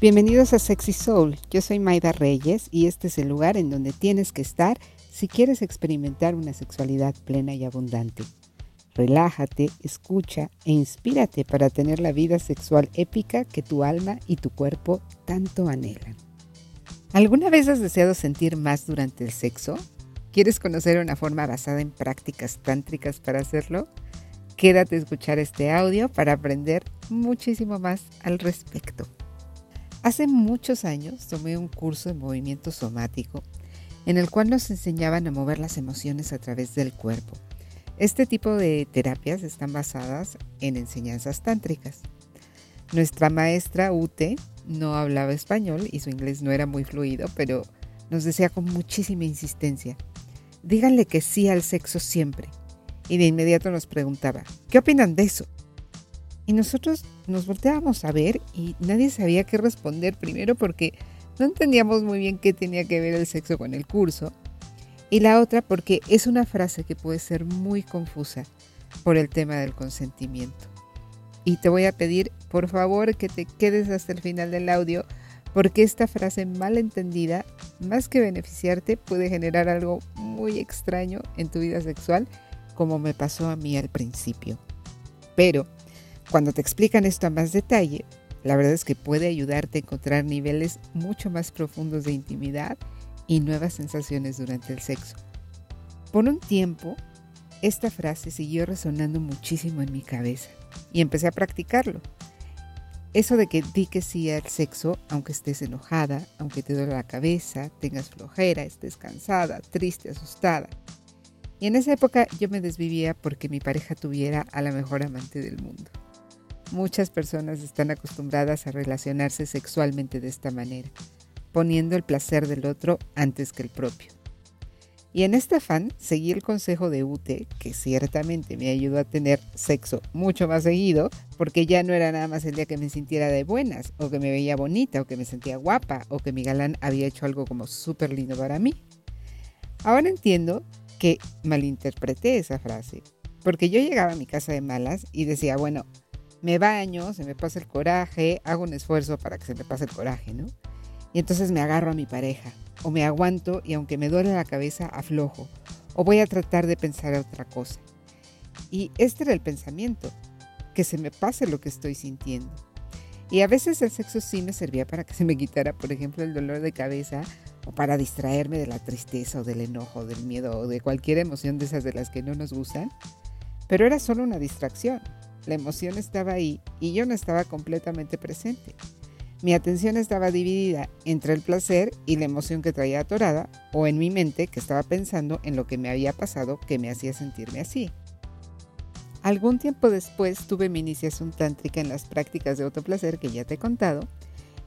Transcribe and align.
Bienvenidos 0.00 0.54
a 0.54 0.58
Sexy 0.58 0.94
Soul. 0.94 1.36
Yo 1.50 1.60
soy 1.60 1.78
Maida 1.78 2.12
Reyes 2.12 2.68
y 2.70 2.86
este 2.86 3.08
es 3.08 3.18
el 3.18 3.28
lugar 3.28 3.58
en 3.58 3.68
donde 3.68 3.92
tienes 3.92 4.32
que 4.32 4.40
estar 4.40 4.78
si 5.10 5.28
quieres 5.28 5.60
experimentar 5.60 6.34
una 6.34 6.54
sexualidad 6.54 7.14
plena 7.26 7.52
y 7.52 7.66
abundante. 7.66 8.22
Relájate, 8.94 9.68
escucha 9.82 10.50
e 10.64 10.72
inspírate 10.72 11.44
para 11.44 11.68
tener 11.68 12.00
la 12.00 12.12
vida 12.12 12.38
sexual 12.38 12.88
épica 12.94 13.44
que 13.44 13.60
tu 13.60 13.84
alma 13.84 14.18
y 14.26 14.36
tu 14.36 14.48
cuerpo 14.48 15.02
tanto 15.26 15.68
anhelan. 15.68 16.16
¿Alguna 17.12 17.50
vez 17.50 17.68
has 17.68 17.80
deseado 17.80 18.14
sentir 18.14 18.56
más 18.56 18.86
durante 18.86 19.22
el 19.22 19.32
sexo? 19.32 19.76
¿Quieres 20.32 20.60
conocer 20.60 20.96
una 20.96 21.14
forma 21.14 21.46
basada 21.46 21.82
en 21.82 21.90
prácticas 21.90 22.58
tántricas 22.62 23.20
para 23.20 23.40
hacerlo? 23.40 23.86
Quédate 24.56 24.96
a 24.96 25.00
escuchar 25.00 25.38
este 25.38 25.70
audio 25.70 26.08
para 26.08 26.32
aprender 26.32 26.84
muchísimo 27.10 27.78
más 27.78 28.00
al 28.22 28.38
respecto. 28.38 29.06
Hace 30.02 30.26
muchos 30.26 30.86
años 30.86 31.26
tomé 31.26 31.58
un 31.58 31.68
curso 31.68 32.08
de 32.08 32.14
movimiento 32.14 32.70
somático 32.70 33.42
en 34.06 34.16
el 34.16 34.30
cual 34.30 34.48
nos 34.48 34.70
enseñaban 34.70 35.26
a 35.26 35.30
mover 35.30 35.58
las 35.58 35.76
emociones 35.76 36.32
a 36.32 36.38
través 36.38 36.74
del 36.74 36.92
cuerpo. 36.92 37.36
Este 37.98 38.24
tipo 38.24 38.54
de 38.54 38.88
terapias 38.90 39.42
están 39.42 39.74
basadas 39.74 40.38
en 40.60 40.76
enseñanzas 40.76 41.42
tántricas. 41.42 42.00
Nuestra 42.92 43.28
maestra 43.28 43.92
Ute 43.92 44.36
no 44.66 44.94
hablaba 44.94 45.32
español 45.32 45.86
y 45.92 46.00
su 46.00 46.08
inglés 46.08 46.40
no 46.40 46.50
era 46.50 46.64
muy 46.64 46.84
fluido, 46.84 47.28
pero 47.36 47.62
nos 48.08 48.24
decía 48.24 48.48
con 48.48 48.64
muchísima 48.64 49.24
insistencia, 49.24 49.98
díganle 50.62 51.04
que 51.04 51.20
sí 51.20 51.48
al 51.48 51.62
sexo 51.62 52.00
siempre. 52.00 52.48
Y 53.10 53.18
de 53.18 53.26
inmediato 53.26 53.70
nos 53.70 53.86
preguntaba, 53.86 54.44
¿qué 54.70 54.78
opinan 54.78 55.14
de 55.14 55.24
eso? 55.24 55.46
Y 56.46 56.52
nosotros 56.52 57.04
nos 57.26 57.46
volteábamos 57.46 58.04
a 58.04 58.12
ver 58.12 58.40
y 58.54 58.74
nadie 58.80 59.10
sabía 59.10 59.44
qué 59.44 59.56
responder 59.56 60.16
primero 60.16 60.54
porque 60.54 60.94
no 61.38 61.46
entendíamos 61.46 62.02
muy 62.02 62.18
bien 62.18 62.38
qué 62.38 62.52
tenía 62.52 62.84
que 62.84 63.00
ver 63.00 63.14
el 63.14 63.26
sexo 63.26 63.56
con 63.56 63.74
el 63.74 63.86
curso. 63.86 64.32
Y 65.10 65.20
la 65.20 65.40
otra 65.40 65.62
porque 65.62 66.00
es 66.08 66.26
una 66.26 66.44
frase 66.46 66.84
que 66.84 66.96
puede 66.96 67.18
ser 67.18 67.44
muy 67.44 67.82
confusa 67.82 68.44
por 69.02 69.16
el 69.16 69.28
tema 69.28 69.56
del 69.56 69.74
consentimiento. 69.74 70.66
Y 71.44 71.56
te 71.56 71.68
voy 71.68 71.86
a 71.86 71.92
pedir, 71.92 72.32
por 72.48 72.68
favor, 72.68 73.16
que 73.16 73.28
te 73.28 73.44
quedes 73.44 73.88
hasta 73.88 74.12
el 74.12 74.20
final 74.20 74.50
del 74.50 74.68
audio 74.68 75.04
porque 75.52 75.82
esta 75.82 76.06
frase 76.06 76.46
mal 76.46 76.78
entendida, 76.78 77.44
más 77.80 78.08
que 78.08 78.20
beneficiarte, 78.20 78.96
puede 78.96 79.28
generar 79.28 79.68
algo 79.68 79.98
muy 80.14 80.58
extraño 80.58 81.20
en 81.36 81.48
tu 81.48 81.60
vida 81.60 81.80
sexual, 81.80 82.28
como 82.74 82.98
me 82.98 83.14
pasó 83.14 83.48
a 83.48 83.56
mí 83.56 83.76
al 83.76 83.88
principio. 83.88 84.58
Pero 85.34 85.66
cuando 86.30 86.52
te 86.52 86.60
explican 86.60 87.04
esto 87.04 87.26
a 87.26 87.30
más 87.30 87.52
detalle, 87.52 88.04
la 88.44 88.56
verdad 88.56 88.72
es 88.72 88.84
que 88.84 88.94
puede 88.94 89.26
ayudarte 89.26 89.78
a 89.78 89.82
encontrar 89.82 90.24
niveles 90.24 90.78
mucho 90.94 91.30
más 91.30 91.50
profundos 91.50 92.04
de 92.04 92.12
intimidad 92.12 92.78
y 93.26 93.40
nuevas 93.40 93.74
sensaciones 93.74 94.38
durante 94.38 94.72
el 94.72 94.80
sexo. 94.80 95.16
Por 96.12 96.28
un 96.28 96.40
tiempo, 96.40 96.96
esta 97.62 97.90
frase 97.90 98.30
siguió 98.30 98.64
resonando 98.64 99.20
muchísimo 99.20 99.82
en 99.82 99.92
mi 99.92 100.02
cabeza 100.02 100.50
y 100.92 101.00
empecé 101.00 101.26
a 101.26 101.32
practicarlo. 101.32 102.00
Eso 103.12 103.36
de 103.36 103.48
que 103.48 103.62
di 103.74 103.86
que 103.86 104.02
sí 104.02 104.30
al 104.30 104.46
sexo, 104.46 104.96
aunque 105.08 105.32
estés 105.32 105.62
enojada, 105.62 106.24
aunque 106.38 106.62
te 106.62 106.74
duele 106.74 106.92
la 106.92 107.02
cabeza, 107.02 107.68
tengas 107.80 108.08
flojera, 108.08 108.62
estés 108.62 108.96
cansada, 108.96 109.60
triste, 109.60 110.10
asustada. 110.10 110.68
Y 111.58 111.66
en 111.66 111.76
esa 111.76 111.92
época 111.92 112.26
yo 112.38 112.48
me 112.48 112.60
desvivía 112.60 113.14
porque 113.14 113.48
mi 113.48 113.58
pareja 113.58 113.96
tuviera 113.96 114.46
a 114.52 114.62
la 114.62 114.70
mejor 114.70 115.04
amante 115.04 115.40
del 115.40 115.60
mundo. 115.60 115.90
Muchas 116.72 117.10
personas 117.10 117.62
están 117.62 117.90
acostumbradas 117.90 118.66
a 118.66 118.70
relacionarse 118.70 119.44
sexualmente 119.46 120.20
de 120.20 120.28
esta 120.28 120.52
manera, 120.52 120.88
poniendo 121.50 121.96
el 121.96 122.04
placer 122.04 122.46
del 122.46 122.64
otro 122.64 122.98
antes 123.16 123.52
que 123.52 123.64
el 123.64 123.68
propio. 123.68 124.12
Y 125.12 125.24
en 125.24 125.34
este 125.34 125.56
afán 125.56 125.92
seguí 125.98 126.30
el 126.30 126.44
consejo 126.44 126.88
de 126.88 127.02
Ute, 127.02 127.48
que 127.58 127.74
ciertamente 127.74 128.56
me 128.56 128.70
ayudó 128.70 129.00
a 129.00 129.04
tener 129.04 129.40
sexo 129.56 130.00
mucho 130.12 130.46
más 130.46 130.62
seguido, 130.62 131.10
porque 131.36 131.66
ya 131.66 131.82
no 131.82 131.92
era 131.92 132.12
nada 132.12 132.28
más 132.28 132.44
el 132.44 132.54
día 132.54 132.66
que 132.66 132.78
me 132.78 132.88
sintiera 132.88 133.26
de 133.26 133.42
buenas, 133.42 133.92
o 133.96 134.08
que 134.08 134.20
me 134.20 134.30
veía 134.30 134.54
bonita, 134.54 135.00
o 135.00 135.06
que 135.06 135.16
me 135.16 135.24
sentía 135.24 135.56
guapa, 135.56 136.06
o 136.08 136.18
que 136.18 136.32
mi 136.32 136.44
galán 136.44 136.76
había 136.80 137.08
hecho 137.08 137.26
algo 137.26 137.44
como 137.44 137.66
súper 137.66 138.12
lindo 138.12 138.36
para 138.36 138.60
mí. 138.60 138.74
Ahora 139.82 140.08
entiendo 140.08 140.62
que 141.00 141.18
malinterpreté 141.42 142.36
esa 142.36 142.60
frase, 142.60 143.02
porque 143.42 143.70
yo 143.70 143.80
llegaba 143.80 144.12
a 144.12 144.16
mi 144.16 144.26
casa 144.26 144.52
de 144.52 144.60
malas 144.60 145.06
y 145.10 145.24
decía, 145.24 145.56
bueno, 145.56 145.86
me 146.42 146.58
baño, 146.58 147.12
se 147.12 147.24
me 147.24 147.34
pasa 147.34 147.58
el 147.58 147.66
coraje, 147.66 148.40
hago 148.44 148.64
un 148.64 148.72
esfuerzo 148.72 149.18
para 149.18 149.38
que 149.38 149.46
se 149.46 149.54
me 149.54 149.64
pase 149.64 149.84
el 149.84 149.90
coraje, 149.90 150.32
¿no? 150.34 150.46
Y 151.12 151.18
entonces 151.18 151.50
me 151.50 151.60
agarro 151.60 151.90
a 151.90 151.94
mi 151.94 152.06
pareja, 152.06 152.52
o 152.82 152.90
me 152.90 153.04
aguanto 153.04 153.60
y 153.64 153.74
aunque 153.74 153.98
me 153.98 154.08
duele 154.08 154.32
la 154.32 154.44
cabeza, 154.44 154.86
aflojo, 154.86 155.48
o 155.94 156.04
voy 156.04 156.20
a 156.20 156.26
tratar 156.26 156.66
de 156.66 156.76
pensar 156.76 157.14
otra 157.14 157.44
cosa. 157.44 157.80
Y 158.70 158.92
este 158.98 159.24
era 159.24 159.32
el 159.32 159.40
pensamiento, 159.40 160.10
que 160.74 160.84
se 160.84 160.98
me 160.98 161.10
pase 161.10 161.46
lo 161.46 161.60
que 161.60 161.68
estoy 161.68 161.94
sintiendo. 161.94 162.54
Y 163.30 163.42
a 163.42 163.46
veces 163.46 163.80
el 163.82 163.90
sexo 163.90 164.20
sí 164.20 164.42
me 164.42 164.52
servía 164.52 164.86
para 164.86 165.04
que 165.04 165.14
se 165.14 165.24
me 165.24 165.36
quitara, 165.36 165.72
por 165.72 165.92
ejemplo, 165.92 166.24
el 166.24 166.34
dolor 166.34 166.60
de 166.60 166.72
cabeza 166.72 167.22
o 167.66 167.72
para 167.72 167.96
distraerme 167.96 168.58
de 168.58 168.66
la 168.66 168.78
tristeza 168.78 169.40
o 169.40 169.44
del 169.44 169.60
enojo, 169.60 170.04
del 170.04 170.24
miedo 170.24 170.58
o 170.58 170.66
de 170.66 170.80
cualquier 170.80 171.18
emoción 171.18 171.58
de 171.58 171.66
esas 171.66 171.84
de 171.84 171.92
las 171.92 172.10
que 172.10 172.22
no 172.22 172.34
nos 172.34 172.52
gustan. 172.52 172.90
Pero 173.68 173.86
era 173.86 174.00
solo 174.00 174.24
una 174.24 174.38
distracción. 174.38 175.00
La 175.50 175.56
emoción 175.56 175.98
estaba 175.98 176.34
ahí 176.34 176.60
y 176.78 176.92
yo 176.92 177.06
no 177.06 177.12
estaba 177.12 177.42
completamente 177.42 178.16
presente. 178.16 178.76
Mi 179.42 179.52
atención 179.52 179.96
estaba 179.96 180.30
dividida 180.30 180.88
entre 181.04 181.32
el 181.32 181.40
placer 181.40 181.90
y 182.06 182.14
la 182.18 182.26
emoción 182.26 182.62
que 182.62 182.72
traía 182.72 183.00
atorada 183.00 183.50
o 183.72 183.88
en 183.88 183.98
mi 183.98 184.10
mente 184.10 184.46
que 184.46 184.60
estaba 184.60 184.84
pensando 184.84 185.40
en 185.42 185.56
lo 185.56 185.66
que 185.66 185.76
me 185.76 185.90
había 185.90 186.12
pasado 186.12 186.60
que 186.68 186.78
me 186.78 186.88
hacía 186.88 187.12
sentirme 187.12 187.58
así. 187.58 187.90
Algún 189.22 189.58
tiempo 189.58 189.90
después 189.90 190.46
tuve 190.46 190.68
mi 190.68 190.78
iniciación 190.78 191.32
tántrica 191.32 191.80
en 191.80 191.88
las 191.88 192.04
prácticas 192.04 192.56
de 192.56 192.62
autoplacer 192.62 193.18
que 193.18 193.32
ya 193.32 193.42
te 193.42 193.54
he 193.54 193.58
contado, 193.58 194.06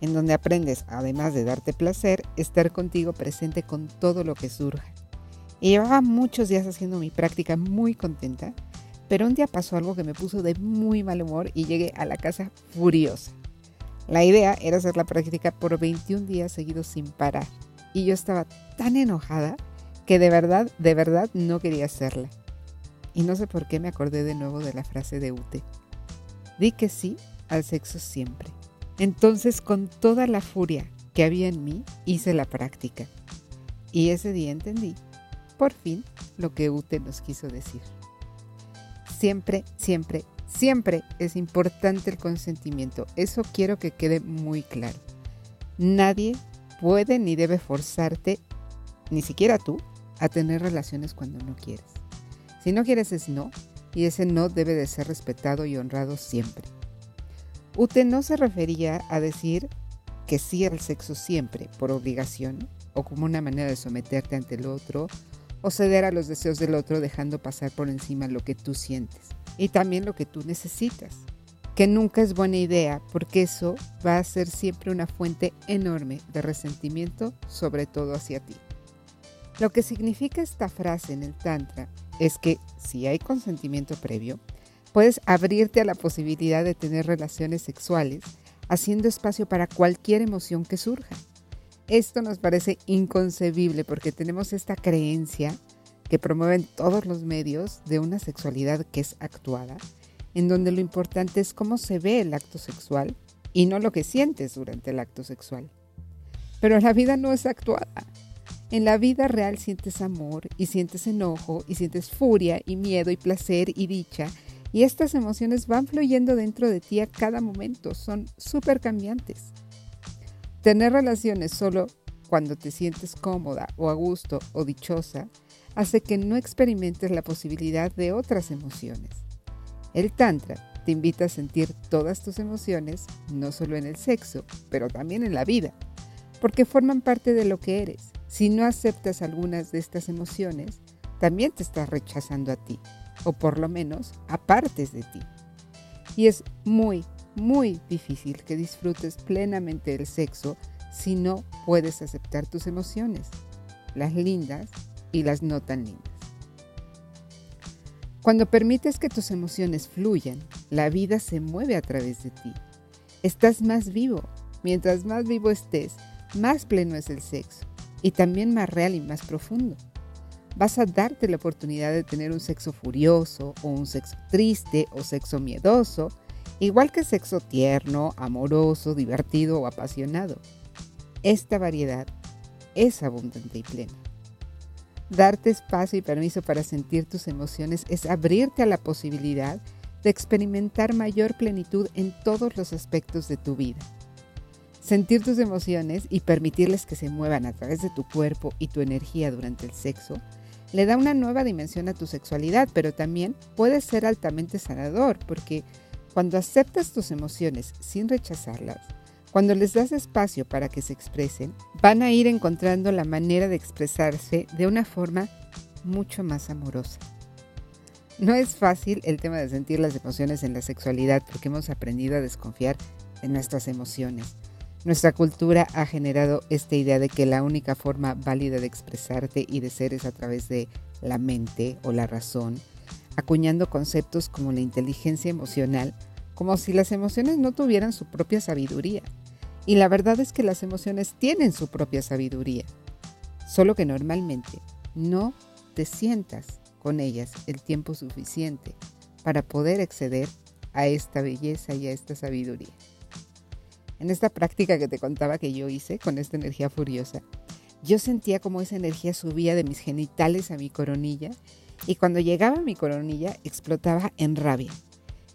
en 0.02 0.14
donde 0.14 0.34
aprendes, 0.34 0.84
además 0.90 1.34
de 1.34 1.46
darte 1.46 1.72
placer, 1.72 2.24
estar 2.36 2.74
contigo 2.74 3.14
presente 3.14 3.64
con 3.64 3.88
todo 3.88 4.26
lo 4.26 4.36
que 4.36 4.50
surja. 4.50 4.94
Y 5.62 5.70
llevaba 5.70 6.02
muchos 6.02 6.50
días 6.50 6.68
haciendo 6.68 7.00
mi 7.00 7.10
práctica 7.10 7.56
muy 7.56 7.96
contenta 7.96 8.54
pero 9.08 9.26
un 9.26 9.36
día 9.36 9.48
pasó 9.48 9.78
algo 9.78 9.96
que 9.96 10.04
me 10.04 10.14
puso 10.14 10.42
de 10.42 10.56
muy 10.56 11.04
mal 11.04 11.22
humor 11.22 11.52
y 11.54 11.66
llegué 11.66 11.94
a 11.96 12.06
la 12.06 12.18
casa 12.18 12.52
furiosa. 12.74 13.32
La 14.08 14.24
idea 14.24 14.56
era 14.62 14.78
hacer 14.78 14.98
la 14.98 15.06
práctica 15.06 15.52
por 15.52 15.78
21 15.78 16.26
días 16.26 16.52
seguidos 16.52 16.88
sin 16.88 17.08
parar. 17.08 17.48
Y 17.94 18.06
yo 18.06 18.14
estaba 18.14 18.46
tan 18.78 18.96
enojada 18.96 19.56
que 20.06 20.20
de 20.20 20.30
verdad, 20.30 20.70
de 20.78 20.94
verdad 20.94 21.30
no 21.34 21.60
quería 21.60 21.86
hacerla. 21.86 22.30
Y 23.14 23.24
no 23.24 23.36
sé 23.36 23.48
por 23.48 23.68
qué 23.68 23.80
me 23.80 23.88
acordé 23.88 24.24
de 24.24 24.36
nuevo 24.36 24.60
de 24.60 24.74
la 24.74 24.84
frase 24.84 25.20
de 25.20 25.32
Ute. 25.32 25.64
Di 26.60 26.72
que 26.72 26.90
sí 26.90 27.16
al 27.48 27.64
sexo 27.64 28.00
siempre. 28.00 28.50
Entonces 29.00 29.62
con 29.62 29.88
toda 29.88 30.28
la 30.28 30.42
furia 30.42 30.90
que 31.14 31.24
había 31.24 31.48
en 31.48 31.64
mí 31.64 31.84
hice 32.06 32.34
la 32.34 32.46
práctica. 32.46 33.06
Y 33.92 34.10
ese 34.10 34.34
día 34.34 34.52
entendí, 34.52 34.96
por 35.58 35.72
fin, 35.72 36.04
lo 36.38 36.54
que 36.54 36.72
Ute 36.72 37.00
nos 37.00 37.22
quiso 37.22 37.48
decir 37.48 37.82
siempre, 39.24 39.64
siempre, 39.78 40.26
siempre 40.48 41.02
es 41.18 41.38
importante 41.38 42.10
el 42.10 42.18
consentimiento. 42.18 43.08
Eso 43.16 43.42
quiero 43.54 43.80
que 43.80 43.92
quede 43.92 44.20
muy 44.20 44.64
claro. 44.64 45.00
Nadie 45.78 46.34
puede 46.82 47.20
ni 47.20 47.38
debe 47.38 47.58
forzarte, 47.58 48.42
ni 49.12 49.22
siquiera 49.22 49.58
tú, 49.58 49.78
a 50.20 50.28
tener 50.28 50.62
relaciones 50.62 51.14
cuando 51.14 51.40
no 51.46 51.56
quieres. 51.56 51.86
Si 52.66 52.74
no 52.74 52.84
quieres 52.84 53.14
es 53.14 53.30
no, 53.30 53.50
y 53.96 54.04
ese 54.08 54.26
no 54.26 54.50
debe 54.50 54.74
de 54.74 54.88
ser 54.88 55.08
respetado 55.08 55.64
y 55.66 55.78
honrado 55.78 56.18
siempre. 56.18 56.66
Ute 57.78 58.04
no 58.04 58.24
se 58.24 58.36
refería 58.36 59.06
a 59.10 59.22
decir 59.22 59.70
que 60.28 60.38
sí 60.38 60.66
al 60.66 60.82
sexo 60.82 61.16
siempre, 61.16 61.70
por 61.80 61.94
obligación, 61.94 62.68
o 62.94 63.04
como 63.04 63.24
una 63.24 63.40
manera 63.40 63.70
de 63.70 63.78
someterte 63.78 64.36
ante 64.36 64.56
el 64.56 64.66
otro, 64.66 65.08
o 65.64 65.72
ceder 65.72 66.06
a 66.06 66.12
los 66.12 66.28
deseos 66.28 66.60
del 66.60 66.76
otro 66.76 67.00
dejando 67.00 67.42
pasar 67.42 67.72
por 67.72 67.90
encima 67.90 68.28
lo 68.28 68.42
que 68.42 68.54
tú 68.54 68.76
sientes 68.76 69.22
y 69.58 69.70
también 69.70 70.06
lo 70.06 70.14
que 70.14 70.28
tú 70.28 70.42
necesitas. 70.46 71.16
Que 71.74 71.88
nunca 71.88 72.22
es 72.22 72.36
buena 72.36 72.58
idea 72.58 73.02
porque 73.12 73.42
eso 73.42 73.74
va 74.06 74.20
a 74.20 74.24
ser 74.24 74.48
siempre 74.48 74.92
una 74.92 75.08
fuente 75.08 75.54
enorme 75.68 76.22
de 76.32 76.44
resentimiento, 76.44 77.34
sobre 77.48 77.88
todo 77.88 78.14
hacia 78.14 78.40
ti. 78.46 78.56
Lo 79.60 79.72
que 79.72 79.82
significa 79.82 80.42
esta 80.42 80.70
frase 80.70 81.14
en 81.14 81.24
el 81.24 81.34
Tantra 81.34 81.90
es 82.20 82.38
que 82.38 82.58
si 82.78 83.08
hay 83.08 83.18
consentimiento 83.18 83.96
previo, 83.96 84.40
puedes 84.92 85.20
abrirte 85.26 85.82
a 85.82 85.86
la 85.86 85.96
posibilidad 85.96 86.64
de 86.64 86.76
tener 86.76 87.08
relaciones 87.08 87.64
sexuales, 87.64 88.24
haciendo 88.68 89.08
espacio 89.08 89.48
para 89.48 89.68
cualquier 89.68 90.22
emoción 90.22 90.66
que 90.66 90.78
surja. 90.78 91.16
Esto 91.94 92.24
nos 92.24 92.40
parece 92.40 92.80
inconcebible 92.88 93.84
porque 93.84 94.12
tenemos 94.12 94.52
esta 94.52 94.76
creencia 94.76 95.56
que 96.10 96.18
promueven 96.18 96.64
todos 96.64 97.06
los 97.06 97.22
medios 97.22 97.82
de 97.86 98.00
una 98.00 98.18
sexualidad 98.18 98.84
que 98.88 99.02
es 99.02 99.16
actuada, 99.20 99.78
en 100.34 100.48
donde 100.48 100.72
lo 100.72 100.82
importante 100.82 101.40
es 101.40 101.54
cómo 101.54 101.78
se 101.78 102.00
ve 102.00 102.22
el 102.22 102.34
acto 102.34 102.58
sexual 102.58 103.16
y 103.54 103.68
no 103.68 103.78
lo 103.78 103.92
que 103.92 104.04
sientes 104.04 104.56
durante 104.56 104.90
el 104.90 104.98
acto 104.98 105.24
sexual. 105.24 105.70
Pero 106.60 106.80
la 106.80 106.94
vida 106.94 107.16
no 107.16 107.32
es 107.32 107.46
actuada. 107.46 108.08
En 108.72 108.86
la 108.86 108.98
vida 108.98 109.28
real 109.28 109.60
sientes 109.60 110.02
amor 110.02 110.48
y 110.58 110.66
sientes 110.66 111.06
enojo 111.06 111.64
y 111.68 111.76
sientes 111.76 112.10
furia 112.10 112.60
y 112.66 112.76
miedo 112.76 113.12
y 113.12 113.18
placer 113.18 113.70
y 113.70 113.86
dicha. 113.86 114.32
Y 114.72 114.82
estas 114.82 115.14
emociones 115.14 115.68
van 115.68 115.86
fluyendo 115.86 116.36
dentro 116.36 116.72
de 116.72 116.82
ti 116.82 117.02
a 117.02 117.06
cada 117.06 117.40
momento. 117.40 117.94
Son 117.94 118.26
súper 118.36 118.80
cambiantes. 118.80 119.54
Tener 120.64 120.94
relaciones 120.94 121.52
solo 121.52 121.88
cuando 122.30 122.56
te 122.56 122.72
sientes 122.72 123.18
cómoda 123.18 123.68
o 123.76 123.90
a 123.90 123.94
gusto 123.94 124.40
o 124.54 124.64
dichosa 124.64 125.28
hace 125.76 126.00
que 126.00 126.18
no 126.18 126.38
experimentes 126.38 127.12
la 127.12 127.22
posibilidad 127.22 127.92
de 127.92 128.14
otras 128.14 128.50
emociones. 128.50 129.12
El 129.94 130.14
Tantra 130.14 130.56
te 130.86 130.94
invita 130.94 131.26
a 131.26 131.30
sentir 131.30 131.74
todas 131.90 132.24
tus 132.24 132.40
emociones, 132.40 133.08
no 133.34 133.52
solo 133.52 133.76
en 133.76 133.86
el 133.86 133.98
sexo, 133.98 134.46
pero 134.70 134.88
también 134.88 135.24
en 135.24 135.34
la 135.34 135.44
vida, 135.44 135.74
porque 136.40 136.64
forman 136.64 137.02
parte 137.02 137.34
de 137.34 137.44
lo 137.44 137.60
que 137.60 137.82
eres. 137.82 138.12
Si 138.28 138.48
no 138.48 138.64
aceptas 138.64 139.22
algunas 139.22 139.74
de 139.74 139.80
estas 139.80 140.08
emociones, 140.08 140.80
también 141.20 141.52
te 141.52 141.64
estás 141.64 141.90
rechazando 141.90 142.54
a 142.54 142.56
ti, 142.56 142.80
o 143.26 143.34
por 143.34 143.60
lo 143.60 143.68
menos 143.68 144.14
a 144.30 144.38
partes 144.38 144.94
de 144.94 145.04
ti. 145.04 145.20
Y 146.16 146.28
es 146.28 146.42
muy, 146.64 147.04
muy 147.36 147.82
difícil 147.90 148.44
que 148.44 148.56
disfrutes 148.56 149.18
plenamente 149.18 149.96
el 149.96 150.06
sexo 150.06 150.58
si 150.94 151.16
no 151.16 151.44
puedes 151.66 152.02
aceptar 152.02 152.48
tus 152.48 152.68
emociones, 152.68 153.28
las 153.96 154.14
lindas 154.14 154.70
y 155.12 155.24
las 155.24 155.42
no 155.42 155.62
tan 155.62 155.86
lindas. 155.86 156.14
Cuando 158.22 158.46
permites 158.46 159.00
que 159.00 159.10
tus 159.10 159.32
emociones 159.32 159.88
fluyan, 159.90 160.40
la 160.70 160.90
vida 160.90 161.20
se 161.20 161.42
mueve 161.42 161.76
a 161.76 161.82
través 161.82 162.24
de 162.24 162.30
ti. 162.30 162.54
Estás 163.22 163.62
más 163.62 163.92
vivo. 163.92 164.24
Mientras 164.64 165.04
más 165.04 165.28
vivo 165.28 165.52
estés, 165.52 165.96
más 166.36 166.66
pleno 166.66 166.96
es 166.96 167.10
el 167.10 167.22
sexo 167.22 167.66
y 168.02 168.12
también 168.12 168.54
más 168.54 168.70
real 168.70 168.96
y 168.96 169.02
más 169.02 169.26
profundo. 169.26 169.76
Vas 170.56 170.78
a 170.78 170.86
darte 170.86 171.28
la 171.28 171.36
oportunidad 171.36 171.92
de 171.92 172.04
tener 172.04 172.32
un 172.32 172.40
sexo 172.40 172.72
furioso 172.72 173.54
o 173.62 173.68
un 173.68 173.86
sexo 173.86 174.16
triste 174.32 174.86
o 174.92 175.04
sexo 175.04 175.40
miedoso, 175.40 176.08
igual 176.66 176.92
que 176.92 177.04
sexo 177.04 177.40
tierno, 177.40 178.14
amoroso, 178.18 178.96
divertido 178.96 179.60
o 179.60 179.68
apasionado. 179.68 180.40
Esta 181.24 181.58
variedad 181.58 182.08
es 182.76 183.04
abundante 183.04 183.60
y 183.60 183.64
plena. 183.64 183.94
Darte 185.10 185.50
espacio 185.50 186.00
y 186.00 186.02
permiso 186.02 186.42
para 186.42 186.64
sentir 186.64 187.06
tus 187.06 187.28
emociones 187.28 187.86
es 187.90 188.06
abrirte 188.06 188.64
a 188.64 188.66
la 188.66 188.78
posibilidad 188.78 189.62
de 190.04 190.10
experimentar 190.10 190.94
mayor 190.94 191.38
plenitud 191.38 191.88
en 191.94 192.14
todos 192.24 192.58
los 192.58 192.74
aspectos 192.74 193.28
de 193.28 193.38
tu 193.38 193.56
vida. 193.56 193.80
Sentir 194.82 195.24
tus 195.24 195.40
emociones 195.40 196.08
y 196.10 196.22
permitirles 196.22 196.86
que 196.86 196.96
se 196.96 197.10
muevan 197.10 197.46
a 197.46 197.54
través 197.54 197.82
de 197.82 197.90
tu 197.92 198.08
cuerpo 198.08 198.54
y 198.60 198.68
tu 198.68 198.82
energía 198.82 199.32
durante 199.32 199.66
el 199.66 199.74
sexo 199.74 200.16
le 200.74 200.86
da 200.86 200.98
una 200.98 201.14
nueva 201.14 201.44
dimensión 201.44 201.88
a 201.88 201.94
tu 201.94 202.08
sexualidad, 202.08 202.68
pero 202.74 202.94
también 202.94 203.36
puede 203.56 203.80
ser 203.80 204.06
altamente 204.06 204.60
sanador 204.60 205.20
porque 205.26 205.64
cuando 206.14 206.38
aceptas 206.38 206.92
tus 206.92 207.12
emociones 207.12 207.74
sin 207.80 208.08
rechazarlas, 208.08 208.80
cuando 209.32 209.56
les 209.56 209.74
das 209.74 209.92
espacio 209.92 210.46
para 210.46 210.70
que 210.70 210.84
se 210.84 210.94
expresen, 210.94 211.54
van 211.82 212.04
a 212.04 212.12
ir 212.12 212.28
encontrando 212.28 212.92
la 212.92 213.04
manera 213.04 213.48
de 213.48 213.56
expresarse 213.56 214.46
de 214.58 214.68
una 214.68 214.86
forma 214.86 215.28
mucho 215.84 216.24
más 216.24 216.50
amorosa. 216.52 217.00
No 218.20 218.36
es 218.36 218.56
fácil 218.56 219.02
el 219.04 219.20
tema 219.20 219.38
de 219.38 219.50
sentir 219.50 219.80
las 219.80 219.96
emociones 219.96 220.44
en 220.44 220.54
la 220.54 220.62
sexualidad 220.62 221.24
porque 221.30 221.48
hemos 221.48 221.72
aprendido 221.72 222.16
a 222.16 222.22
desconfiar 222.22 222.78
de 223.24 223.28
nuestras 223.28 223.68
emociones. 223.68 224.36
Nuestra 224.86 225.14
cultura 225.14 225.66
ha 225.74 225.86
generado 225.86 226.42
esta 226.50 226.76
idea 226.76 227.00
de 227.00 227.10
que 227.10 227.26
la 227.26 227.42
única 227.42 227.74
forma 227.74 228.14
válida 228.14 228.60
de 228.60 228.68
expresarte 228.68 229.46
y 229.48 229.62
de 229.62 229.70
ser 229.70 229.94
es 229.94 230.06
a 230.06 230.12
través 230.12 230.48
de 230.48 230.68
la 231.02 231.18
mente 231.18 231.78
o 231.84 231.92
la 231.92 232.06
razón, 232.06 232.60
acuñando 233.16 233.70
conceptos 233.70 234.30
como 234.30 234.52
la 234.52 234.60
inteligencia 234.60 235.30
emocional, 235.30 235.96
como 236.34 236.58
si 236.58 236.74
las 236.74 236.92
emociones 236.92 237.38
no 237.38 237.52
tuvieran 237.52 237.94
su 237.94 238.06
propia 238.06 238.42
sabiduría. 238.42 239.04
Y 239.66 239.76
la 239.76 239.88
verdad 239.88 240.20
es 240.20 240.34
que 240.34 240.44
las 240.44 240.64
emociones 240.64 241.16
tienen 241.18 241.54
su 241.54 241.68
propia 241.68 242.02
sabiduría, 242.02 242.66
solo 243.48 243.76
que 243.76 243.86
normalmente 243.86 244.62
no 244.96 245.34
te 245.74 245.86
sientas 245.86 246.60
con 246.80 247.00
ellas 247.00 247.32
el 247.48 247.62
tiempo 247.62 247.96
suficiente 247.96 248.76
para 249.24 249.42
poder 249.42 249.80
acceder 249.80 250.28
a 250.74 250.88
esta 250.88 251.22
belleza 251.22 251.74
y 251.76 251.88
a 251.88 251.92
esta 251.92 252.16
sabiduría 252.16 252.74
en 254.04 254.12
esta 254.12 254.30
práctica 254.30 254.78
que 254.78 254.90
te 254.90 255.00
contaba 255.00 255.38
que 255.38 255.54
yo 255.54 255.70
hice 255.70 255.98
con 255.98 256.18
esta 256.18 256.36
energía 256.36 256.70
furiosa, 256.70 257.22
yo 257.84 258.00
sentía 258.00 258.40
como 258.40 258.60
esa 258.60 258.76
energía 258.76 259.14
subía 259.14 259.56
de 259.56 259.64
mis 259.64 259.80
genitales 259.80 260.52
a 260.52 260.58
mi 260.58 260.70
coronilla 260.70 261.32
y 261.88 261.96
cuando 261.96 262.20
llegaba 262.20 262.62
mi 262.62 262.76
coronilla 262.76 263.38
explotaba 263.44 264.12
en 264.18 264.36
rabia 264.36 264.72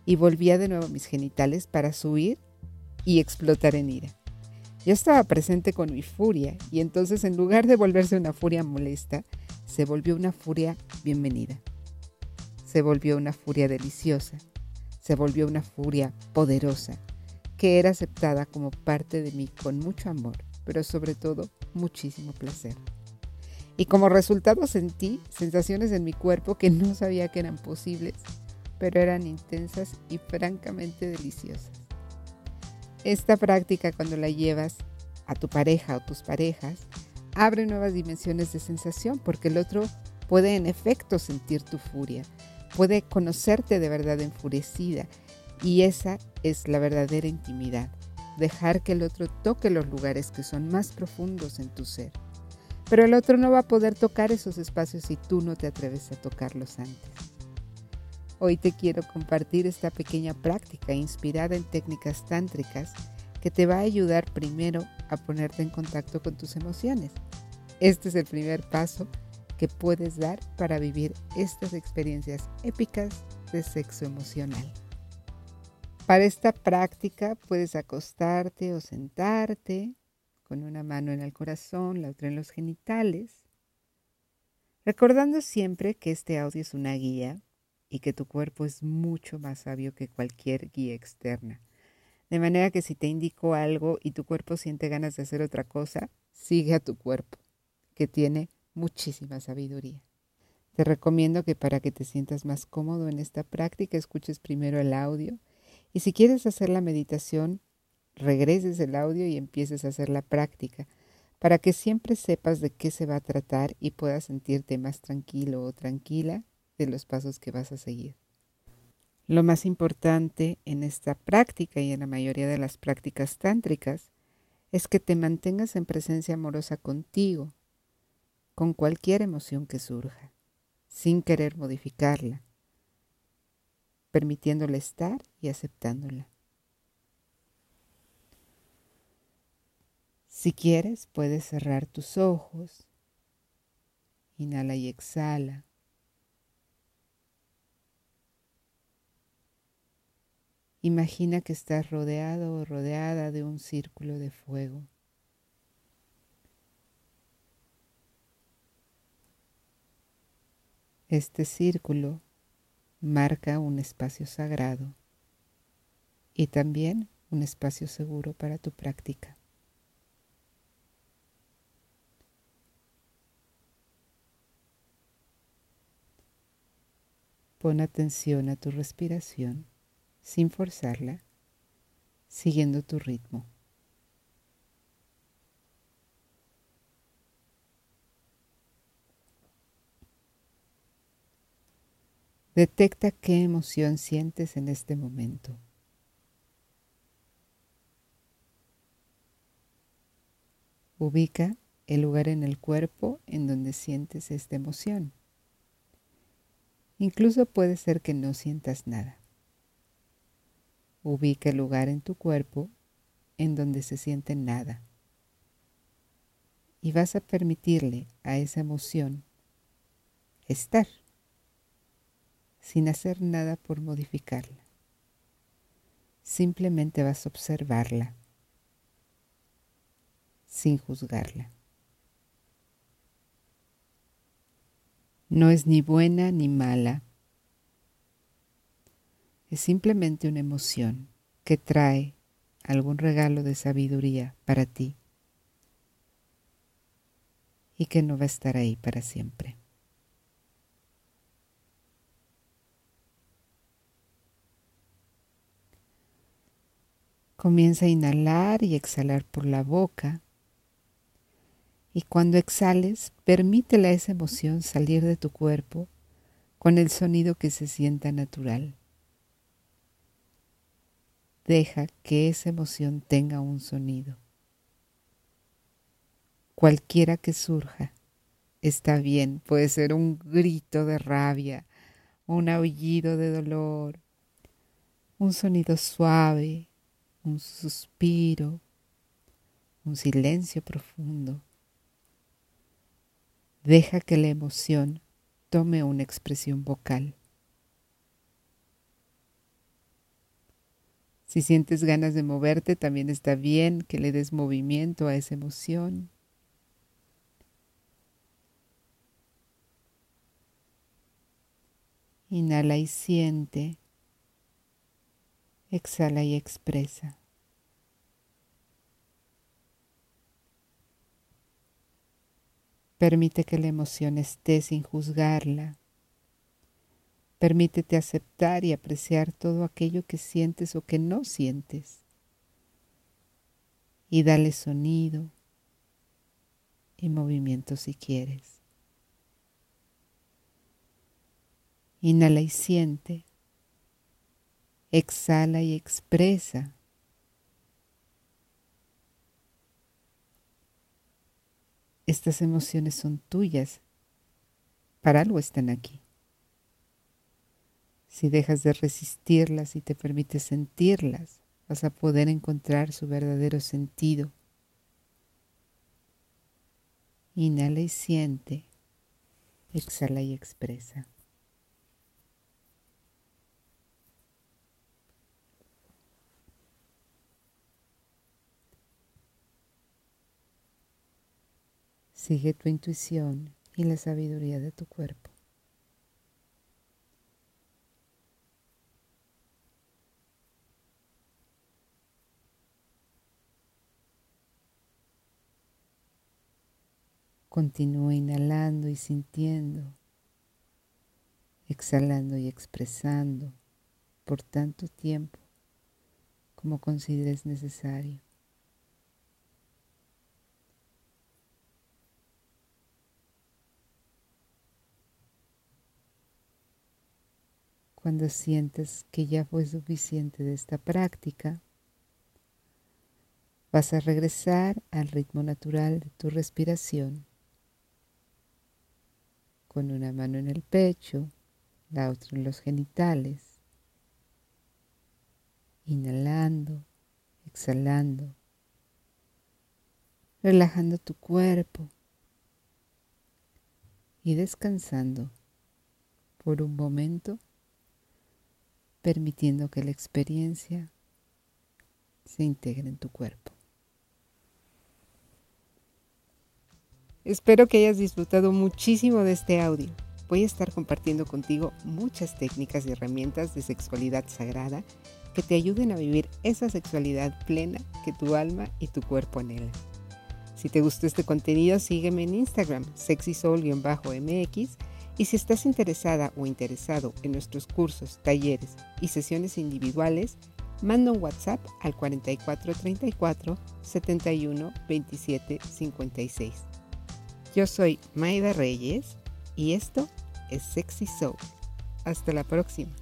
y 0.04 0.16
volvía 0.16 0.58
de 0.58 0.68
nuevo 0.68 0.86
a 0.86 0.88
mis 0.88 1.06
genitales 1.06 1.66
para 1.66 1.92
subir 1.92 2.38
y 3.04 3.20
explotar 3.20 3.74
en 3.74 3.90
ira. 3.90 4.16
Yo 4.86 4.92
estaba 4.92 5.22
presente 5.24 5.72
con 5.72 5.92
mi 5.92 6.02
furia 6.02 6.56
y 6.70 6.80
entonces 6.80 7.24
en 7.24 7.36
lugar 7.36 7.66
de 7.66 7.76
volverse 7.76 8.16
una 8.16 8.32
furia 8.32 8.62
molesta, 8.62 9.24
se 9.66 9.84
volvió 9.84 10.16
una 10.16 10.32
furia 10.32 10.76
bienvenida. 11.04 11.60
Se 12.64 12.80
volvió 12.80 13.16
una 13.16 13.32
furia 13.32 13.68
deliciosa. 13.68 14.38
Se 15.00 15.14
volvió 15.14 15.46
una 15.46 15.62
furia 15.62 16.14
poderosa 16.32 16.98
que 17.58 17.78
era 17.78 17.90
aceptada 17.90 18.46
como 18.46 18.70
parte 18.70 19.20
de 19.20 19.32
mí 19.32 19.48
con 19.62 19.78
mucho 19.78 20.08
amor, 20.08 20.36
pero 20.64 20.84
sobre 20.84 21.14
todo 21.14 21.50
muchísimo 21.74 22.32
placer. 22.32 22.74
Y 23.78 23.86
como 23.86 24.08
resultado 24.08 24.66
sentí 24.66 25.22
sensaciones 25.30 25.92
en 25.92 26.02
mi 26.02 26.12
cuerpo 26.12 26.56
que 26.58 26.68
no 26.68 26.96
sabía 26.96 27.28
que 27.28 27.38
eran 27.38 27.56
posibles, 27.56 28.14
pero 28.80 29.00
eran 29.00 29.24
intensas 29.24 29.92
y 30.10 30.18
francamente 30.18 31.06
deliciosas. 31.06 31.70
Esta 33.04 33.36
práctica 33.36 33.92
cuando 33.92 34.16
la 34.16 34.30
llevas 34.30 34.74
a 35.26 35.36
tu 35.36 35.48
pareja 35.48 35.96
o 35.96 36.00
tus 36.00 36.22
parejas, 36.22 36.88
abre 37.36 37.66
nuevas 37.66 37.94
dimensiones 37.94 38.52
de 38.52 38.58
sensación 38.58 39.20
porque 39.20 39.46
el 39.46 39.56
otro 39.56 39.84
puede 40.28 40.56
en 40.56 40.66
efecto 40.66 41.20
sentir 41.20 41.62
tu 41.62 41.78
furia, 41.78 42.24
puede 42.74 43.02
conocerte 43.02 43.78
de 43.78 43.88
verdad 43.88 44.20
enfurecida 44.20 45.06
y 45.62 45.82
esa 45.82 46.18
es 46.42 46.66
la 46.66 46.80
verdadera 46.80 47.28
intimidad, 47.28 47.92
dejar 48.38 48.82
que 48.82 48.90
el 48.90 49.04
otro 49.04 49.28
toque 49.28 49.70
los 49.70 49.86
lugares 49.86 50.32
que 50.32 50.42
son 50.42 50.66
más 50.66 50.90
profundos 50.90 51.60
en 51.60 51.68
tu 51.68 51.84
ser. 51.84 52.10
Pero 52.88 53.04
el 53.04 53.14
otro 53.14 53.36
no 53.36 53.50
va 53.50 53.60
a 53.60 53.68
poder 53.68 53.94
tocar 53.94 54.32
esos 54.32 54.56
espacios 54.56 55.04
si 55.04 55.16
tú 55.16 55.42
no 55.42 55.56
te 55.56 55.66
atreves 55.66 56.10
a 56.10 56.16
tocarlos 56.16 56.78
antes. 56.78 57.10
Hoy 58.38 58.56
te 58.56 58.72
quiero 58.72 59.02
compartir 59.12 59.66
esta 59.66 59.90
pequeña 59.90 60.32
práctica 60.32 60.94
inspirada 60.94 61.56
en 61.56 61.64
técnicas 61.64 62.24
tántricas 62.24 62.92
que 63.42 63.50
te 63.50 63.66
va 63.66 63.76
a 63.76 63.80
ayudar 63.80 64.32
primero 64.32 64.84
a 65.10 65.16
ponerte 65.16 65.62
en 65.62 65.70
contacto 65.70 66.22
con 66.22 66.36
tus 66.36 66.56
emociones. 66.56 67.12
Este 67.80 68.08
es 68.08 68.14
el 68.14 68.24
primer 68.24 68.62
paso 68.68 69.06
que 69.58 69.68
puedes 69.68 70.16
dar 70.16 70.38
para 70.56 70.78
vivir 70.78 71.12
estas 71.36 71.72
experiencias 71.72 72.48
épicas 72.62 73.10
de 73.52 73.62
sexo 73.62 74.06
emocional. 74.06 74.72
Para 76.06 76.24
esta 76.24 76.52
práctica 76.52 77.34
puedes 77.34 77.74
acostarte 77.74 78.72
o 78.72 78.80
sentarte 78.80 79.94
con 80.48 80.62
una 80.62 80.82
mano 80.82 81.12
en 81.12 81.20
el 81.20 81.34
corazón, 81.34 82.00
la 82.00 82.08
otra 82.08 82.28
en 82.28 82.36
los 82.36 82.50
genitales, 82.50 83.44
recordando 84.86 85.42
siempre 85.42 85.94
que 85.94 86.10
este 86.10 86.38
audio 86.38 86.62
es 86.62 86.72
una 86.72 86.94
guía 86.94 87.42
y 87.90 88.00
que 88.00 88.14
tu 88.14 88.24
cuerpo 88.24 88.64
es 88.64 88.82
mucho 88.82 89.38
más 89.38 89.60
sabio 89.60 89.94
que 89.94 90.08
cualquier 90.08 90.70
guía 90.70 90.94
externa. 90.94 91.60
De 92.30 92.38
manera 92.38 92.70
que 92.70 92.80
si 92.80 92.94
te 92.94 93.06
indico 93.06 93.54
algo 93.54 93.98
y 94.02 94.12
tu 94.12 94.24
cuerpo 94.24 94.56
siente 94.56 94.88
ganas 94.88 95.16
de 95.16 95.24
hacer 95.24 95.42
otra 95.42 95.64
cosa, 95.64 96.10
sigue 96.32 96.74
a 96.74 96.80
tu 96.80 96.96
cuerpo, 96.96 97.38
que 97.94 98.06
tiene 98.06 98.48
muchísima 98.72 99.40
sabiduría. 99.40 100.02
Te 100.74 100.84
recomiendo 100.84 101.42
que 101.42 101.56
para 101.56 101.80
que 101.80 101.92
te 101.92 102.04
sientas 102.04 102.44
más 102.44 102.64
cómodo 102.64 103.08
en 103.08 103.18
esta 103.18 103.42
práctica, 103.42 103.98
escuches 103.98 104.38
primero 104.38 104.78
el 104.78 104.94
audio 104.94 105.38
y 105.92 106.00
si 106.00 106.12
quieres 106.12 106.46
hacer 106.46 106.68
la 106.68 106.80
meditación, 106.80 107.60
regreses 108.18 108.78
el 108.80 108.94
audio 108.94 109.26
y 109.26 109.36
empieces 109.36 109.84
a 109.84 109.88
hacer 109.88 110.08
la 110.08 110.22
práctica 110.22 110.86
para 111.38 111.58
que 111.58 111.72
siempre 111.72 112.16
sepas 112.16 112.60
de 112.60 112.70
qué 112.70 112.90
se 112.90 113.06
va 113.06 113.16
a 113.16 113.20
tratar 113.20 113.76
y 113.80 113.92
puedas 113.92 114.24
sentirte 114.24 114.76
más 114.78 115.00
tranquilo 115.00 115.62
o 115.62 115.72
tranquila 115.72 116.44
de 116.78 116.86
los 116.86 117.04
pasos 117.06 117.38
que 117.38 117.50
vas 117.50 117.72
a 117.72 117.76
seguir. 117.76 118.16
Lo 119.26 119.42
más 119.42 119.66
importante 119.66 120.58
en 120.64 120.82
esta 120.82 121.14
práctica 121.14 121.80
y 121.80 121.92
en 121.92 122.00
la 122.00 122.06
mayoría 122.06 122.48
de 122.48 122.58
las 122.58 122.78
prácticas 122.78 123.36
tántricas 123.36 124.10
es 124.72 124.88
que 124.88 125.00
te 125.00 125.16
mantengas 125.16 125.76
en 125.76 125.86
presencia 125.86 126.34
amorosa 126.34 126.76
contigo, 126.76 127.52
con 128.54 128.74
cualquier 128.74 129.22
emoción 129.22 129.66
que 129.66 129.78
surja, 129.78 130.32
sin 130.88 131.22
querer 131.22 131.56
modificarla, 131.56 132.42
permitiéndola 134.10 134.76
estar 134.76 135.22
y 135.40 135.48
aceptándola. 135.48 136.28
Si 140.40 140.52
quieres, 140.52 141.08
puedes 141.08 141.46
cerrar 141.46 141.86
tus 141.86 142.16
ojos. 142.16 142.86
Inhala 144.36 144.76
y 144.76 144.86
exhala. 144.86 145.64
Imagina 150.80 151.40
que 151.40 151.52
estás 151.52 151.90
rodeado 151.90 152.54
o 152.54 152.64
rodeada 152.64 153.32
de 153.32 153.42
un 153.42 153.58
círculo 153.58 154.20
de 154.20 154.30
fuego. 154.30 154.86
Este 161.08 161.44
círculo 161.44 162.22
marca 163.00 163.58
un 163.58 163.80
espacio 163.80 164.24
sagrado 164.24 164.94
y 166.32 166.46
también 166.46 167.08
un 167.28 167.42
espacio 167.42 167.88
seguro 167.88 168.34
para 168.34 168.58
tu 168.58 168.70
práctica. 168.70 169.36
Pon 177.58 177.80
atención 177.80 178.48
a 178.48 178.56
tu 178.56 178.70
respiración 178.70 179.66
sin 180.22 180.48
forzarla, 180.48 181.24
siguiendo 182.28 182.82
tu 182.82 183.00
ritmo. 183.00 183.46
Detecta 192.54 193.10
qué 193.10 193.42
emoción 193.42 193.98
sientes 193.98 194.56
en 194.56 194.68
este 194.68 194.94
momento. 194.94 195.58
Ubica 200.98 201.56
el 201.86 202.02
lugar 202.02 202.28
en 202.28 202.42
el 202.42 202.58
cuerpo 202.58 203.20
en 203.26 203.46
donde 203.46 203.72
sientes 203.72 204.30
esta 204.30 204.56
emoción. 204.56 205.12
Incluso 206.98 207.46
puede 207.46 207.76
ser 207.76 208.00
que 208.00 208.12
no 208.12 208.34
sientas 208.34 208.86
nada. 208.86 209.18
Ubica 211.02 211.50
el 211.50 211.56
lugar 211.56 211.88
en 211.88 212.00
tu 212.00 212.16
cuerpo 212.16 212.68
en 213.36 213.54
donde 213.54 213.82
se 213.82 213.96
siente 213.96 214.34
nada. 214.34 214.82
Y 216.80 216.92
vas 216.92 217.14
a 217.14 217.20
permitirle 217.20 218.08
a 218.24 218.36
esa 218.36 218.60
emoción 218.60 219.24
estar 220.46 220.88
sin 222.60 222.88
hacer 222.88 223.22
nada 223.22 223.56
por 223.56 223.80
modificarla. 223.80 224.64
Simplemente 226.22 227.02
vas 227.02 227.24
a 227.24 227.28
observarla 227.28 228.14
sin 230.46 230.78
juzgarla. 230.78 231.50
No 235.38 235.50
es 235.50 235.68
ni 235.68 235.82
buena 235.82 236.32
ni 236.32 236.48
mala, 236.48 237.04
es 239.50 239.60
simplemente 239.60 240.26
una 240.26 240.40
emoción 240.40 241.10
que 241.44 241.56
trae 241.56 242.16
algún 242.64 242.98
regalo 242.98 243.44
de 243.44 243.54
sabiduría 243.54 244.34
para 244.44 244.66
ti 244.66 244.96
y 247.76 247.86
que 247.86 248.02
no 248.02 248.18
va 248.18 248.24
a 248.24 248.26
estar 248.26 248.56
ahí 248.56 248.74
para 248.74 249.00
siempre. 249.00 249.56
Comienza 257.36 257.86
a 257.86 257.88
inhalar 257.88 258.64
y 258.64 258.74
exhalar 258.74 259.24
por 259.24 259.46
la 259.46 259.62
boca. 259.62 260.20
Y 261.92 262.02
cuando 262.02 262.38
exhales, 262.38 263.12
permítele 263.24 263.88
a 263.88 263.92
esa 263.92 264.12
emoción 264.12 264.62
salir 264.62 265.04
de 265.04 265.16
tu 265.16 265.30
cuerpo 265.30 265.88
con 266.58 266.78
el 266.78 266.90
sonido 266.90 267.34
que 267.34 267.50
se 267.50 267.66
sienta 267.66 268.12
natural. 268.12 268.74
Deja 271.44 271.86
que 272.02 272.28
esa 272.28 272.50
emoción 272.50 273.00
tenga 273.00 273.40
un 273.40 273.60
sonido. 273.60 274.18
Cualquiera 276.54 277.16
que 277.16 277.32
surja 277.32 277.92
está 278.60 278.98
bien. 278.98 279.40
Puede 279.40 279.68
ser 279.68 279.94
un 279.94 280.18
grito 280.18 280.84
de 280.84 280.98
rabia, 280.98 281.66
un 282.26 282.48
aullido 282.48 283.16
de 283.16 283.30
dolor, 283.30 284.00
un 285.18 285.32
sonido 285.32 285.76
suave, 285.76 286.68
un 287.22 287.38
suspiro, 287.38 288.60
un 289.84 289.96
silencio 289.96 290.62
profundo. 290.62 291.42
Deja 293.68 294.00
que 294.00 294.16
la 294.16 294.28
emoción 294.28 295.02
tome 295.50 295.82
una 295.82 296.02
expresión 296.02 296.64
vocal. 296.64 297.16
Si 301.26 301.42
sientes 301.42 301.84
ganas 301.84 302.14
de 302.14 302.22
moverte, 302.22 302.76
también 302.76 303.10
está 303.10 303.34
bien 303.34 303.82
que 303.82 303.98
le 303.98 304.10
des 304.10 304.32
movimiento 304.32 305.06
a 305.06 305.16
esa 305.16 305.34
emoción. 305.34 306.08
Inhala 312.30 312.78
y 312.78 312.86
siente. 312.86 313.76
Exhala 315.70 316.24
y 316.24 316.36
expresa. 316.36 317.17
Permite 322.98 323.44
que 323.44 323.58
la 323.58 323.68
emoción 323.68 324.18
esté 324.18 324.60
sin 324.60 324.82
juzgarla. 324.82 325.78
Permítete 327.38 327.96
aceptar 327.96 328.64
y 328.64 328.72
apreciar 328.72 329.32
todo 329.32 329.62
aquello 329.62 330.04
que 330.04 330.18
sientes 330.18 330.74
o 330.74 330.82
que 330.82 330.98
no 330.98 331.24
sientes. 331.24 332.00
Y 334.10 334.24
dale 334.24 334.50
sonido 334.50 335.30
y 336.96 337.08
movimiento 337.08 337.76
si 337.76 337.94
quieres. 337.94 338.58
Inhala 342.00 342.40
y 342.40 342.48
siente. 342.48 343.24
Exhala 344.90 345.62
y 345.62 345.74
expresa. 345.74 346.74
Estas 352.08 352.42
emociones 352.42 352.96
son 352.96 353.18
tuyas. 353.28 353.80
Para 355.00 355.20
algo 355.20 355.38
están 355.38 355.70
aquí 355.70 356.02
si 358.08 358.30
dejas 358.30 358.62
de 358.62 358.72
resistirlas 358.72 359.76
y 359.76 359.80
te 359.80 359.94
permites 359.94 360.42
sentirlas, 360.42 361.40
vas 361.68 361.84
a 361.84 361.90
poder 361.90 362.28
encontrar 362.28 362.92
su 362.92 363.06
verdadero 363.06 363.60
sentido. 363.60 364.32
Inhala 367.34 367.80
y 367.80 367.88
siente, 367.88 368.64
exhala 369.72 370.22
y 370.22 370.32
expresa. 370.32 371.06
Sigue 382.18 382.52
tu 382.52 382.68
intuición 382.68 383.54
y 383.76 383.84
la 383.84 383.96
sabiduría 383.96 384.58
de 384.58 384.72
tu 384.72 384.86
cuerpo. 384.86 385.30
Continúa 397.48 398.16
inhalando 398.16 398.88
y 398.88 398.96
sintiendo, 398.96 399.94
exhalando 401.68 402.36
y 402.36 402.48
expresando 402.48 403.52
por 404.24 404.42
tanto 404.42 404.88
tiempo 404.88 405.38
como 406.56 406.80
consideres 406.80 407.46
necesario. 407.46 408.27
Cuando 418.00 418.28
sientes 418.28 419.06
que 419.10 419.26
ya 419.26 419.44
fue 419.44 419.66
suficiente 419.66 420.44
de 420.44 420.54
esta 420.54 420.78
práctica, 420.78 421.60
vas 423.72 423.92
a 423.92 423.98
regresar 423.98 424.80
al 424.92 425.08
ritmo 425.08 425.42
natural 425.42 425.98
de 425.98 426.10
tu 426.10 426.30
respiración. 426.30 427.26
Con 429.66 429.90
una 429.90 430.12
mano 430.12 430.38
en 430.38 430.46
el 430.46 430.62
pecho, 430.62 431.28
la 431.90 432.08
otra 432.10 432.38
en 432.38 432.44
los 432.44 432.60
genitales, 432.60 433.58
inhalando, 435.84 436.84
exhalando, 437.48 438.32
relajando 440.40 440.98
tu 440.98 441.14
cuerpo. 441.14 441.90
Y 444.22 444.36
descansando 444.36 445.32
por 446.36 446.62
un 446.62 446.76
momento, 446.76 447.40
permitiendo 449.08 449.70
que 449.70 449.82
la 449.82 449.90
experiencia 449.90 450.92
se 452.26 452.44
integre 452.44 452.90
en 452.90 452.98
tu 452.98 453.08
cuerpo. 453.08 453.52
Espero 457.24 457.68
que 457.68 457.78
hayas 457.78 457.96
disfrutado 457.96 458.52
muchísimo 458.52 459.20
de 459.20 459.32
este 459.32 459.62
audio. 459.62 459.88
Voy 460.28 460.42
a 460.42 460.46
estar 460.46 460.70
compartiendo 460.70 461.24
contigo 461.24 461.72
muchas 461.84 462.38
técnicas 462.38 462.84
y 462.84 462.90
herramientas 462.90 463.54
de 463.54 463.62
sexualidad 463.62 464.26
sagrada 464.28 464.84
que 465.32 465.40
te 465.42 465.54
ayuden 465.54 465.90
a 465.92 465.96
vivir 465.96 466.28
esa 466.42 466.68
sexualidad 466.68 467.46
plena 467.46 467.80
que 468.04 468.12
tu 468.12 468.34
alma 468.34 468.70
y 468.78 468.88
tu 468.88 469.00
cuerpo 469.00 469.40
anhelan. 469.40 469.72
Si 470.54 470.68
te 470.68 470.82
gustó 470.82 471.06
este 471.06 471.24
contenido, 471.24 471.78
sígueme 471.78 472.24
en 472.24 472.34
Instagram, 472.34 472.84
sexysoul-mx, 472.94 474.76
y 475.18 475.24
si 475.24 475.36
estás 475.36 475.66
interesada 475.66 476.32
o 476.36 476.46
interesado 476.46 477.12
en 477.22 477.32
nuestros 477.32 477.66
cursos, 477.66 478.20
talleres 478.22 478.76
y 479.00 479.08
sesiones 479.08 479.58
individuales, 479.58 480.38
manda 480.80 481.12
un 481.12 481.20
WhatsApp 481.20 481.60
al 481.82 481.94
4434 481.96 483.58
71 483.82 484.72
27 484.88 485.58
56. 485.60 486.54
Yo 487.54 487.66
soy 487.66 487.98
Maida 488.14 488.52
Reyes 488.52 489.16
y 489.56 489.72
esto 489.72 490.08
es 490.50 490.62
Sexy 490.62 491.06
Soul. 491.06 491.36
Hasta 492.04 492.32
la 492.32 492.44
próxima. 492.44 492.92